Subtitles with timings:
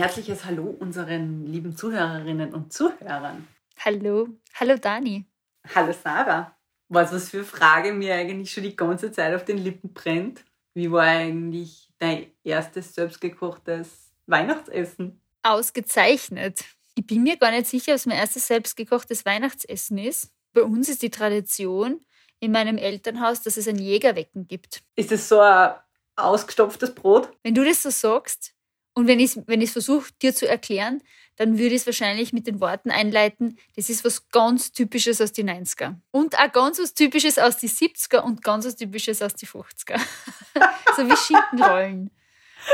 [0.00, 3.46] herzliches Hallo unseren lieben Zuhörerinnen und Zuhörern.
[3.84, 5.26] Hallo, hallo Dani.
[5.74, 6.56] Hallo Sarah.
[6.88, 10.42] Was, was für eine Frage mir eigentlich schon die ganze Zeit auf den Lippen brennt?
[10.72, 15.20] Wie war eigentlich dein erstes selbstgekochtes Weihnachtsessen?
[15.42, 16.64] Ausgezeichnet.
[16.94, 20.32] Ich bin mir gar nicht sicher, was mein erstes selbstgekochtes Weihnachtsessen ist.
[20.54, 22.00] Bei uns ist die Tradition
[22.38, 24.82] in meinem Elternhaus, dass es ein Jägerwecken gibt.
[24.96, 25.74] Ist das so ein
[26.16, 27.30] ausgestopftes Brot?
[27.42, 28.54] Wenn du das so sagst
[29.00, 31.02] und wenn ich es wenn versuche, dir zu erklären,
[31.36, 35.32] dann würde ich es wahrscheinlich mit den Worten einleiten, das ist was ganz Typisches aus
[35.32, 35.94] die 90er.
[36.10, 39.98] Und auch ganz was Typisches aus die 70er und ganz was Typisches aus die 50er.
[40.96, 42.10] so wie Schinkenrollen.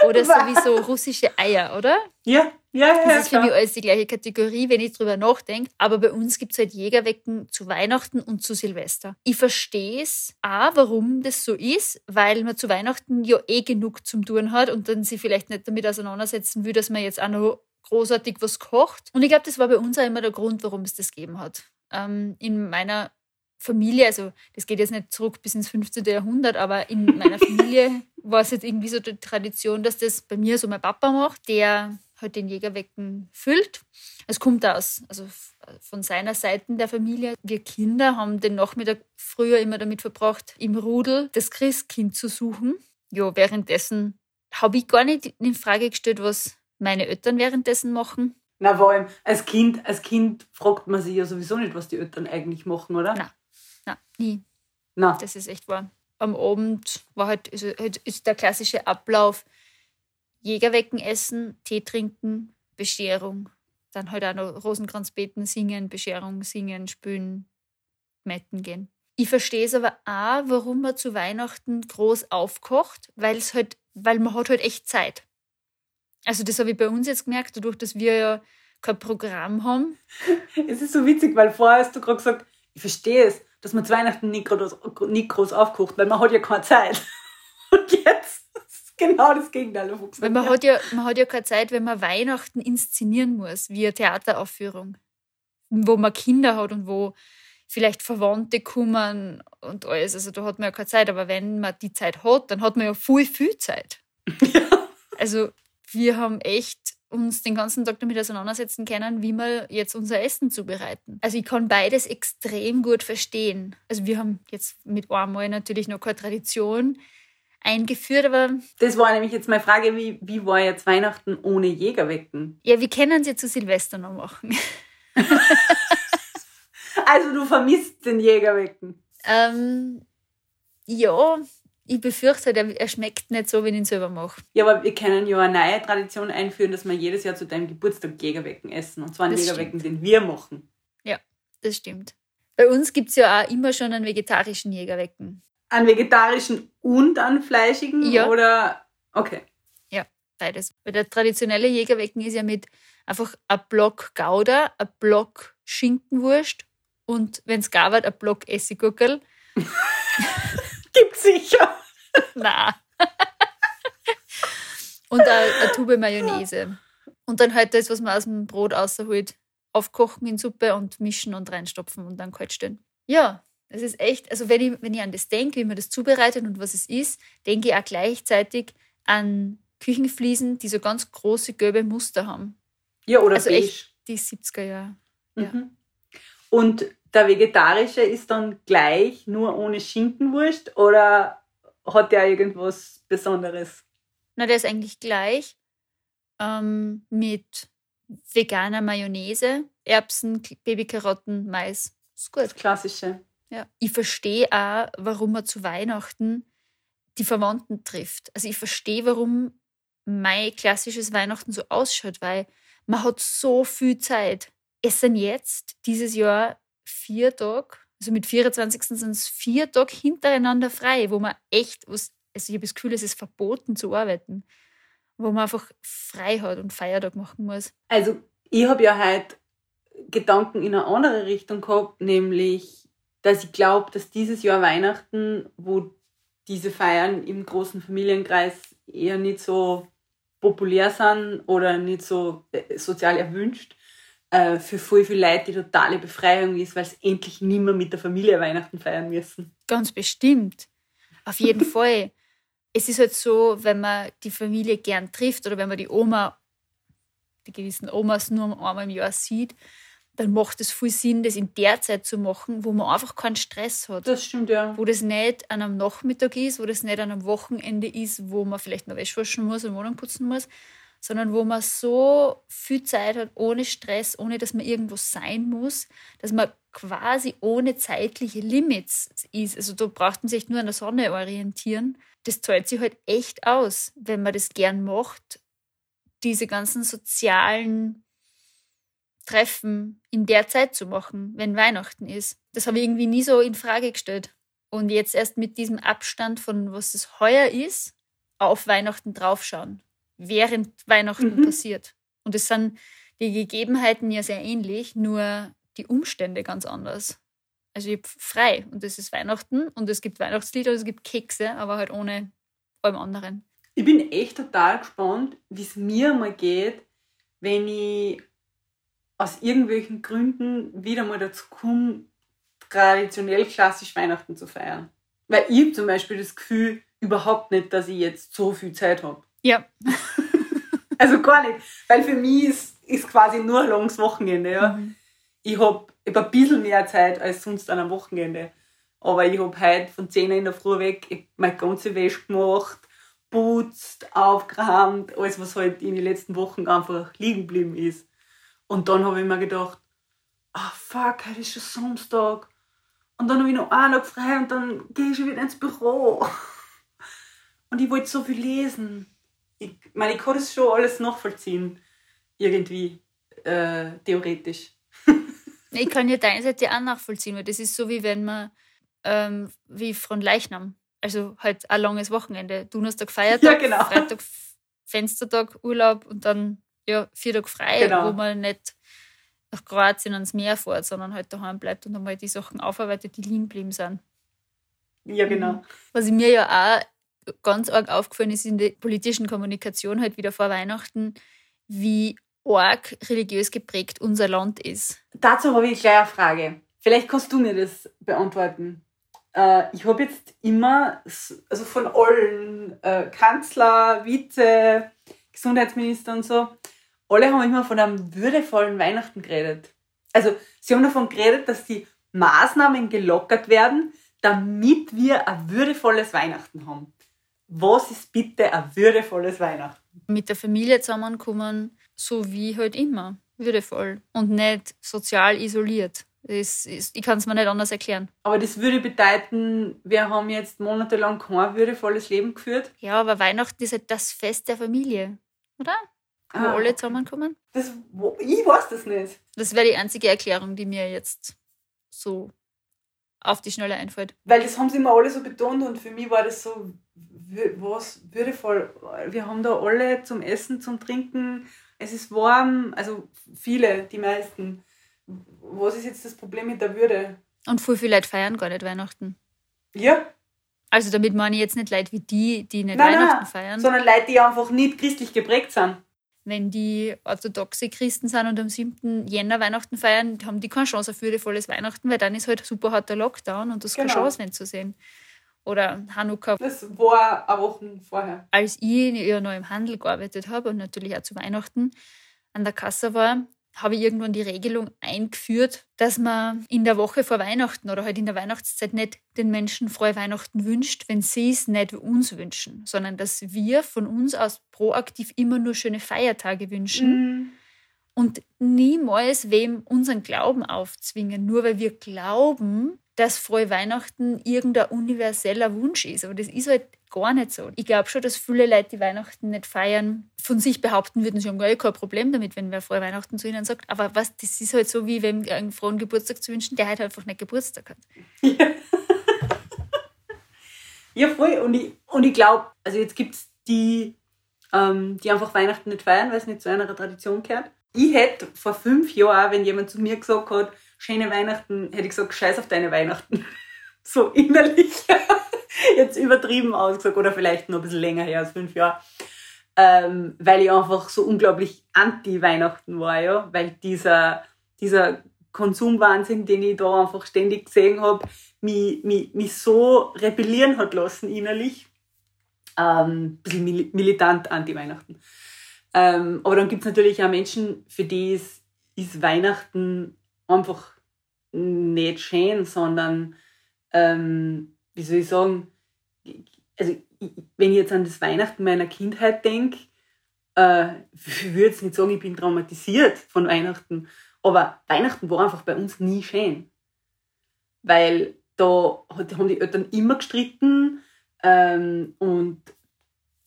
[0.08, 1.96] Oder sowieso russische Eier, oder?
[2.24, 3.04] Ja, ja, ja.
[3.06, 5.70] Das ist für mich alles die gleiche Kategorie, wenn ich drüber nachdenke.
[5.78, 9.16] Aber bei uns gibt es halt Jägerwecken zu Weihnachten und zu Silvester.
[9.24, 14.06] Ich verstehe es auch, warum das so ist, weil man zu Weihnachten ja eh genug
[14.06, 17.28] zum Tun hat und dann sich vielleicht nicht damit auseinandersetzen will, dass man jetzt auch
[17.28, 19.10] noch großartig was kocht.
[19.14, 21.40] Und ich glaube, das war bei uns auch immer der Grund, warum es das gegeben
[21.40, 21.64] hat.
[21.90, 23.10] Ähm, in meiner
[23.58, 26.04] Familie, also das geht jetzt nicht zurück bis ins 15.
[26.04, 30.36] Jahrhundert, aber in meiner Familie war es jetzt irgendwie so die Tradition, dass das bei
[30.36, 33.82] mir so mein Papa macht, der halt den Jägerwecken füllt.
[34.26, 35.26] Es kommt aus, also
[35.80, 37.34] von seiner Seite der Familie.
[37.42, 42.76] Wir Kinder haben den Nachmittag früher immer damit verbracht, im Rudel das Christkind zu suchen.
[43.10, 44.18] Ja, währenddessen
[44.52, 48.34] habe ich gar nicht in Frage gestellt, was meine Eltern währenddessen machen.
[48.58, 51.98] Na, vor allem als Kind, als Kind fragt man sich ja sowieso nicht, was die
[51.98, 53.14] Eltern eigentlich machen, oder?
[53.14, 53.30] Nein.
[53.84, 54.42] Nein, nie.
[54.94, 55.18] Na.
[55.20, 55.90] Das ist echt wahr.
[56.18, 59.44] Am Abend war halt, ist, halt, ist der klassische Ablauf
[60.46, 63.48] Jägerwecken essen, Tee trinken, Bescherung.
[63.92, 67.48] Dann halt auch noch Rosenkranz beten, singen, Bescherung, singen, spülen,
[68.22, 68.88] metten gehen.
[69.16, 74.20] Ich verstehe es aber auch, warum man zu Weihnachten groß aufkocht, weil es halt, weil
[74.20, 75.26] man hat halt echt Zeit.
[76.24, 78.42] Also das habe ich bei uns jetzt gemerkt, dadurch, dass wir ja
[78.82, 79.98] kein Programm haben.
[80.68, 83.84] Es ist so witzig, weil vorher hast du gerade gesagt, ich verstehe es, dass man
[83.84, 84.76] zu Weihnachten nicht groß,
[85.08, 87.02] nicht groß aufkocht, weil man hat ja keine Zeit.
[87.72, 88.45] Und jetzt
[88.98, 89.98] genau das Gegenteil.
[90.18, 93.86] Weil man, hat ja, man hat ja keine Zeit, wenn man Weihnachten inszenieren muss, wie
[93.86, 94.96] eine Theateraufführung,
[95.70, 97.14] wo man Kinder hat und wo
[97.66, 100.14] vielleicht Verwandte kommen und alles.
[100.14, 101.10] Also da hat man ja keine Zeit.
[101.10, 104.00] Aber wenn man die Zeit hat, dann hat man ja viel, viel Zeit.
[104.52, 104.88] Ja.
[105.18, 105.48] Also
[105.92, 110.50] wir haben echt uns den ganzen Tag damit auseinandersetzen können, wie wir jetzt unser Essen
[110.50, 111.18] zubereiten.
[111.22, 113.76] Also ich kann beides extrem gut verstehen.
[113.88, 116.98] Also wir haben jetzt mit einmal natürlich noch keine Tradition
[117.62, 118.50] eingeführt, aber...
[118.78, 122.60] Das war nämlich jetzt meine Frage, wie, wie war jetzt Weihnachten ohne Jägerwecken?
[122.62, 124.56] Ja, wir können es ja zu Silvester noch machen.
[127.06, 129.02] also du vermisst den Jägerwecken?
[129.24, 130.02] Ähm,
[130.86, 131.38] ja,
[131.86, 134.42] ich befürchte, er, er schmeckt nicht so, wenn ich ihn selber mache.
[134.54, 137.68] Ja, aber wir können ja eine neue Tradition einführen, dass wir jedes Jahr zu deinem
[137.68, 139.02] Geburtstag Jägerwecken essen.
[139.02, 139.98] Und zwar einen das Jägerwecken, stimmt.
[139.98, 140.68] den wir machen.
[141.04, 141.18] Ja,
[141.62, 142.14] das stimmt.
[142.56, 145.42] Bei uns gibt es ja auch immer schon einen vegetarischen Jägerwecken.
[145.68, 148.10] Einen vegetarischen und einen fleischigen?
[148.10, 148.28] Ja.
[148.28, 148.86] Oder?
[149.12, 149.42] Okay.
[149.90, 150.06] Ja,
[150.38, 150.74] beides.
[150.84, 152.66] Weil der traditionelle Jägerwecken ist ja mit
[153.06, 156.66] einfach ein Block Gouda, ein Block Schinkenwurst
[157.06, 159.20] und, wenn es gar wird, ein Block Essiggurkel.
[160.92, 161.76] Gibt sicher.
[162.34, 162.74] Na.
[165.08, 166.78] Und eine, eine Tube Mayonnaise.
[167.26, 169.36] Und dann halt das, was man aus dem Brot rausholt,
[169.72, 172.84] aufkochen in Suppe und mischen und reinstopfen und dann kalt stellen.
[173.06, 175.90] Ja, das ist echt, also wenn ich, wenn ich an das denke, wie man das
[175.90, 178.74] zubereitet und was es ist, denke ich auch gleichzeitig
[179.04, 182.56] an Küchenfliesen, die so ganz große gelbe Muster haben.
[183.06, 183.66] Ja, oder also beige.
[183.66, 184.96] echt die 70er Jahre.
[185.36, 185.52] Ja.
[185.52, 185.70] Mhm.
[186.50, 191.42] Und der vegetarische ist dann gleich, nur ohne Schinkenwurst oder
[191.84, 193.84] hat der irgendwas Besonderes?
[194.36, 195.56] Na, der ist eigentlich gleich
[196.38, 197.68] ähm, mit
[198.32, 201.96] veganer Mayonnaise, Erbsen, Babykarotten, Mais.
[202.14, 202.44] Ist gut.
[202.44, 203.20] Das Klassische.
[203.50, 203.68] Ja.
[203.78, 206.44] Ich verstehe auch, warum man zu Weihnachten
[207.18, 208.30] die Verwandten trifft.
[208.34, 209.58] Also ich verstehe, warum
[210.04, 212.46] mein klassisches Weihnachten so ausschaut, weil
[212.86, 214.52] man hat so viel Zeit.
[214.82, 218.82] Es sind jetzt dieses Jahr vier Tage, also mit 24.
[218.82, 222.92] sind es vier Tage hintereinander frei, wo man echt, was, also ich habe das Gefühl,
[222.92, 224.44] es ist verboten zu arbeiten,
[225.16, 227.72] wo man einfach frei hat und Feiertag machen muss.
[227.88, 228.20] Also
[228.50, 229.36] ich habe ja heute
[230.10, 232.85] Gedanken in eine andere Richtung gehabt, nämlich,
[233.26, 235.92] dass ich glaube, dass dieses Jahr Weihnachten, wo
[236.46, 238.54] diese Feiern im großen Familienkreis
[238.86, 239.88] eher nicht so
[240.40, 243.74] populär sind oder nicht so äh, sozial erwünscht,
[244.30, 247.92] äh, für voll viele Leute die totale Befreiung ist, weil sie endlich nicht mehr mit
[247.92, 249.56] der Familie Weihnachten feiern müssen.
[249.66, 250.68] Ganz bestimmt.
[251.24, 252.12] Auf jeden Fall.
[252.72, 256.38] Es ist halt so, wenn man die Familie gern trifft oder wenn man die Oma
[257.44, 259.56] die gewissen Omas nur einmal im Jahr sieht,
[260.16, 263.36] dann macht es viel Sinn, das in der Zeit zu machen, wo man einfach keinen
[263.36, 264.08] Stress hat.
[264.08, 264.76] Das stimmt, ja.
[264.76, 268.44] Wo das nicht an einem Nachmittag ist, wo das nicht an einem Wochenende ist, wo
[268.44, 270.48] man vielleicht noch Wäsche waschen muss und Wohnung putzen muss,
[271.00, 275.86] sondern wo man so viel Zeit hat, ohne Stress, ohne dass man irgendwo sein muss,
[276.18, 279.56] dass man quasi ohne zeitliche Limits ist.
[279.56, 281.98] Also da braucht man sich nur an der Sonne orientieren.
[282.24, 285.40] Das zahlt sich halt echt aus, wenn man das gern macht,
[286.22, 288.05] diese ganzen sozialen
[289.26, 292.38] Treffen in der Zeit zu machen, wenn Weihnachten ist.
[292.52, 294.34] Das habe ich irgendwie nie so in Frage gestellt.
[294.70, 297.94] Und jetzt erst mit diesem Abstand von was es heuer ist,
[298.38, 299.82] auf Weihnachten draufschauen,
[300.16, 301.44] während Weihnachten mhm.
[301.44, 301.94] passiert.
[302.24, 302.78] Und es sind
[303.20, 307.20] die Gegebenheiten ja sehr ähnlich, nur die Umstände ganz anders.
[307.74, 311.04] Also ich habe frei und es ist Weihnachten und es gibt Weihnachtslieder und es gibt
[311.04, 312.32] Kekse, aber halt ohne
[312.82, 313.44] allem anderen.
[313.74, 316.80] Ich bin echt total gespannt, wie es mir mal geht,
[317.40, 318.22] wenn ich
[319.18, 322.04] aus irgendwelchen Gründen wieder mal dazu komme,
[322.68, 324.90] traditionell klassisch Weihnachten zu feiern.
[325.28, 329.22] Weil ich zum Beispiel das Gefühl überhaupt nicht, dass ich jetzt so viel Zeit habe.
[329.42, 329.64] Ja.
[330.98, 331.64] also gar nicht.
[331.88, 334.52] Weil für mich ist, ist quasi nur ein langes Wochenende.
[334.52, 334.72] Ja.
[334.74, 334.94] Mhm.
[335.42, 338.52] Ich habe hab ein bisschen mehr Zeit als sonst an einem Wochenende.
[339.00, 342.80] Aber ich habe heute von 10 Uhr in der Früh weg meine ganze Wäsche gemacht,
[343.30, 348.08] putzt, aufgeräumt, alles, was halt in den letzten Wochen einfach liegen geblieben ist.
[348.68, 349.78] Und dann habe ich mir gedacht,
[350.52, 352.48] ah oh, fuck, heute ist schon Samstag.
[353.18, 355.58] Und dann habe ich noch einen Tag frei und dann gehe ich schon wieder ins
[355.58, 356.26] Büro.
[357.70, 359.14] Und ich wollte so viel lesen.
[359.58, 361.82] Ich meine, ich kann das schon alles nachvollziehen.
[362.38, 363.02] Irgendwie,
[363.44, 364.72] äh, theoretisch.
[365.70, 368.50] ich kann ja deine Seite auch nachvollziehen, weil das ist so, wie wenn man,
[369.02, 370.76] ähm, wie von Leichnam.
[371.00, 372.66] Also halt ein langes Wochenende.
[372.66, 373.84] Donnerstag Feiertag, ja, genau.
[373.84, 374.22] Freitag
[374.84, 378.08] Fenstertag, Urlaub und dann ja, vier Tage frei, genau.
[378.08, 378.74] wo man nicht
[379.52, 383.22] nach Kroatien ans Meer fährt, sondern halt daheim bleibt und einmal die Sachen aufarbeitet, die
[383.22, 384.00] liegen geblieben sind.
[385.04, 385.52] Ja, genau.
[385.52, 385.62] Mhm.
[385.92, 390.48] Was mir ja auch ganz arg aufgefallen ist in der politischen Kommunikation halt wieder vor
[390.48, 391.14] Weihnachten,
[391.68, 394.98] wie arg religiös geprägt unser Land ist.
[395.14, 396.60] Dazu habe ich gleich eine Frage.
[396.78, 398.84] Vielleicht kannst du mir das beantworten.
[399.32, 404.90] Äh, ich habe jetzt immer, also von allen äh, Kanzler, Vize,
[405.32, 406.48] Gesundheitsminister und so,
[407.08, 409.74] alle haben immer von einem würdevollen Weihnachten geredet.
[410.12, 413.92] Also sie haben davon geredet, dass die Maßnahmen gelockert werden,
[414.22, 416.92] damit wir ein würdevolles Weihnachten haben.
[417.48, 419.82] Was ist bitte ein würdevolles Weihnachten?
[420.08, 423.16] Mit der Familie zusammenkommen, so wie halt immer.
[423.38, 426.06] Würdevoll und nicht sozial isoliert.
[426.22, 428.08] Ist, ich kann es mir nicht anders erklären.
[428.24, 432.72] Aber das würde bedeuten, wir haben jetzt monatelang kein würdevolles Leben geführt.
[432.80, 435.18] Ja, aber Weihnachten ist halt das Fest der Familie,
[435.58, 435.76] oder?
[436.32, 436.54] Wo ah.
[436.54, 437.36] alle zusammenkommen?
[437.52, 439.20] Das, wo, ich weiß das nicht.
[439.36, 441.36] Das wäre die einzige Erklärung, die mir jetzt
[441.90, 442.30] so
[443.20, 444.14] auf die Schnelle einfällt.
[444.24, 446.72] Weil das haben sie immer alle so betont und für mich war das so,
[447.56, 448.70] was würdevoll.
[449.10, 454.62] Wir haben da alle zum Essen, zum Trinken, es ist warm, also viele, die meisten.
[455.40, 457.16] Was ist jetzt das Problem mit der Würde?
[457.46, 459.16] Und voll viele Leute feiern gar nicht Weihnachten.
[459.74, 460.06] Ja.
[460.70, 463.60] Also damit meine ich jetzt nicht Leute wie die, die nicht nein, Weihnachten nein, feiern.
[463.60, 465.76] Sondern Leute, die einfach nicht christlich geprägt sind
[466.26, 469.06] wenn die orthodoxe Christen sind und am 7.
[469.06, 472.72] Jänner Weihnachten feiern, haben die keine Chance auf würdevolles Weihnachten, weil dann ist halt super
[472.72, 473.86] harter Lockdown und das genau.
[473.86, 474.74] keine Chance, nicht zu sehen.
[475.44, 476.36] Oder Hanukkah.
[476.36, 478.26] Das war eine Woche vorher.
[478.32, 481.70] Als ich ja noch im Handel gearbeitet habe und natürlich auch zu Weihnachten
[482.32, 483.24] an der Kasse war,
[483.56, 487.96] habe ich irgendwann die Regelung eingeführt, dass man in der Woche vor Weihnachten oder halt
[487.96, 492.64] in der Weihnachtszeit nicht den Menschen frohe Weihnachten wünscht, wenn sie es nicht uns wünschen,
[492.66, 496.88] sondern dass wir von uns aus proaktiv immer nur schöne Feiertage wünschen.
[496.90, 497.32] Mhm.
[497.94, 505.54] Und niemals wem unseren Glauben aufzwingen, nur weil wir glauben, dass frohe Weihnachten irgendein universeller
[505.54, 506.04] Wunsch ist.
[506.04, 507.50] Aber das ist halt gar nicht so.
[507.56, 511.28] Ich glaube schon, dass viele Leute, die Weihnachten nicht feiern, von sich behaupten würden, sie
[511.28, 513.68] haben gar kein Problem damit, wenn wer frohe Weihnachten zu ihnen sagt.
[513.68, 516.80] Aber was, das ist halt so, wie wenn einen frohen Geburtstag zu wünschen, der halt
[516.80, 517.78] einfach nicht Geburtstag hat.
[518.22, 518.50] Ja,
[520.94, 521.38] ja voll.
[521.44, 523.94] Und ich, und ich glaube, also jetzt gibt es die,
[524.54, 527.50] ähm, die einfach Weihnachten nicht feiern, weil es nicht zu einer Tradition gehört.
[527.74, 531.90] Ich hätte vor fünf Jahren, wenn jemand zu mir gesagt hat, schöne Weihnachten, hätte ich
[531.90, 533.24] gesagt, scheiß auf deine Weihnachten.
[533.82, 534.72] so innerlich.
[535.76, 538.80] Jetzt übertrieben ausgesagt oder vielleicht noch ein bisschen länger her als fünf Jahre.
[539.56, 543.28] Ähm, weil ich einfach so unglaublich anti-Weihnachten war, ja.
[543.32, 544.22] Weil dieser,
[544.60, 545.02] dieser
[545.32, 548.06] Konsumwahnsinn, den ich da einfach ständig gesehen habe,
[548.40, 551.66] mich, mich, mich so rebellieren hat lassen innerlich.
[552.58, 555.00] Ähm, ein bisschen militant anti-Weihnachten.
[555.74, 558.42] Ähm, aber dann gibt es natürlich auch Menschen, für die ist,
[558.76, 559.94] ist Weihnachten
[560.28, 560.72] einfach
[561.32, 563.16] nicht schön, sondern,
[563.72, 565.48] ähm, wie soll ich sagen,
[566.58, 566.76] also
[567.36, 569.58] wenn ich jetzt an das Weihnachten meiner Kindheit denke,
[570.36, 573.88] äh, ich würde jetzt nicht sagen, ich bin traumatisiert von Weihnachten,
[574.22, 576.50] aber Weihnachten war einfach bei uns nie schön.
[577.62, 580.82] Weil da haben die Eltern immer gestritten
[581.22, 582.42] ähm, und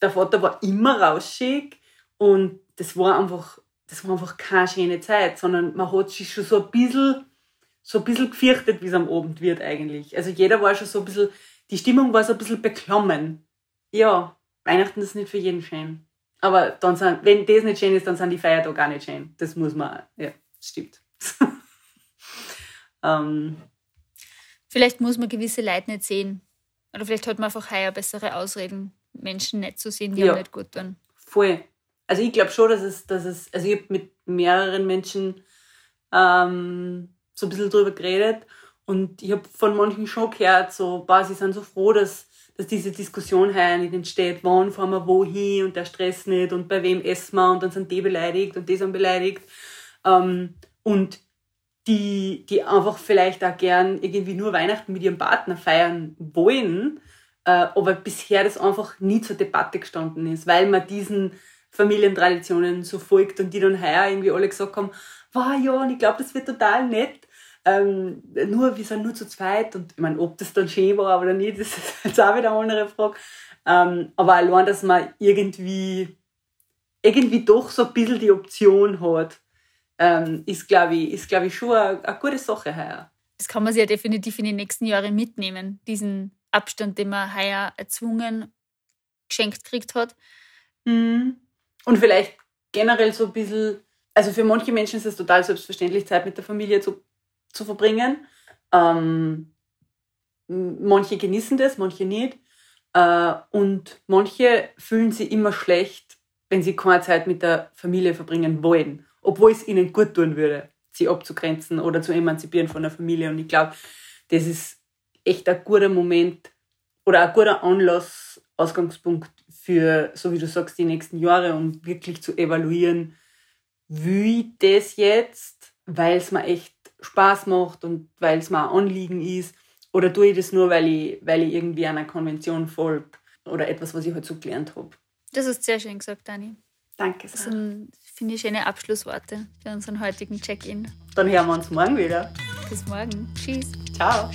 [0.02, 1.80] der Vater war immer rauschig
[2.18, 6.44] und das war einfach, das war einfach keine schöne Zeit, sondern man hat sich schon
[6.44, 7.26] so ein bisschen,
[7.82, 10.16] so ein bisschen gefürchtet, wie es am Abend wird eigentlich.
[10.16, 11.30] Also jeder war schon so ein bisschen,
[11.72, 13.48] die Stimmung war so ein bisschen beklommen.
[13.92, 16.06] Ja, Weihnachten ist nicht für jeden schön.
[16.40, 19.34] Aber dann sind, wenn das nicht schön ist, dann sind die Feiertage gar nicht schön.
[19.38, 20.32] Das muss man, ja,
[20.62, 21.02] stimmt.
[23.04, 23.58] ähm.
[24.68, 26.42] Vielleicht muss man gewisse Leute nicht sehen.
[26.94, 30.36] Oder vielleicht hat man einfach heuer bessere Ausreden, Menschen nicht zu sehen, die ja.
[30.36, 30.96] nicht gut tun.
[31.16, 31.64] Voll.
[32.10, 35.44] Also ich glaube schon, dass es, dass es, also ich habe mit mehreren Menschen
[36.12, 38.48] ähm, so ein bisschen drüber geredet
[38.86, 42.66] und ich habe von manchen schon gehört, so, boah, sie sind so froh, dass, dass
[42.66, 46.82] diese Diskussion heuer nicht entsteht, wann fahren wir wohin und der Stress nicht und bei
[46.82, 49.44] wem essen wir und dann sind die beleidigt und die sind beleidigt.
[50.04, 51.20] Ähm, und
[51.86, 57.02] die, die einfach vielleicht auch gern irgendwie nur Weihnachten mit ihrem Partner feiern wollen,
[57.46, 61.34] äh, aber bisher das einfach nie zur Debatte gestanden ist, weil man diesen
[61.72, 64.92] Familientraditionen so folgt und die dann heuer irgendwie alle gesagt haben,
[65.34, 67.28] wow, ja, und ich glaube, das wird total nett.
[67.66, 71.22] Ähm, nur, wir sind nur zu zweit und ich meine, ob das dann schön war
[71.22, 73.18] oder nicht, das ist jetzt auch wieder eine andere Frage.
[73.66, 76.18] Ähm, aber allein, dass man irgendwie,
[77.02, 79.40] irgendwie doch so ein bisschen die Option hat,
[79.98, 83.12] ähm, ist, glaube ich, ist, glaub ich, schon eine, eine gute Sache heuer.
[83.38, 87.36] Das kann man sich ja definitiv in den nächsten Jahren mitnehmen, diesen Abstand, den man
[87.36, 88.54] heuer erzwungen
[89.28, 90.16] geschenkt gekriegt hat.
[90.86, 91.38] Mhm.
[91.86, 92.38] Und vielleicht
[92.72, 93.80] generell so ein bisschen,
[94.14, 97.04] also für manche Menschen ist es total selbstverständlich, Zeit mit der Familie zu,
[97.52, 98.28] zu verbringen.
[98.72, 99.54] Ähm,
[100.48, 102.38] manche genießen das, manche nicht.
[102.94, 106.18] Äh, und manche fühlen sich immer schlecht,
[106.50, 110.70] wenn sie keine Zeit mit der Familie verbringen wollen obwohl es ihnen gut tun würde,
[110.92, 113.30] sie abzugrenzen oder zu emanzipieren von der Familie.
[113.30, 113.74] Und ich glaube,
[114.30, 114.82] das ist
[115.24, 116.52] echt ein guter Moment
[117.06, 119.39] oder ein guter Anlass, Ausgangspunkt
[119.70, 123.16] für, so wie du sagst, die nächsten Jahre, um wirklich zu evaluieren,
[123.88, 129.22] wie das jetzt, weil es mir echt Spaß macht und weil es mir ein Anliegen
[129.22, 129.54] ist,
[129.94, 133.12] oder tue ich das nur, weil ich, weil ich irgendwie einer Konvention folge
[133.46, 134.90] oder etwas, was ich halt so gelernt habe.
[135.34, 136.56] Das ist sehr schön gesagt, Dani.
[136.98, 137.28] Danke.
[137.28, 137.44] Sarah.
[137.44, 140.92] Das sind Finde ich schöne Abschlussworte für unseren heutigen Check-in.
[141.14, 142.34] Dann hören wir uns morgen wieder.
[142.72, 143.32] Bis morgen.
[143.36, 143.72] Tschüss.
[143.96, 144.32] Ciao.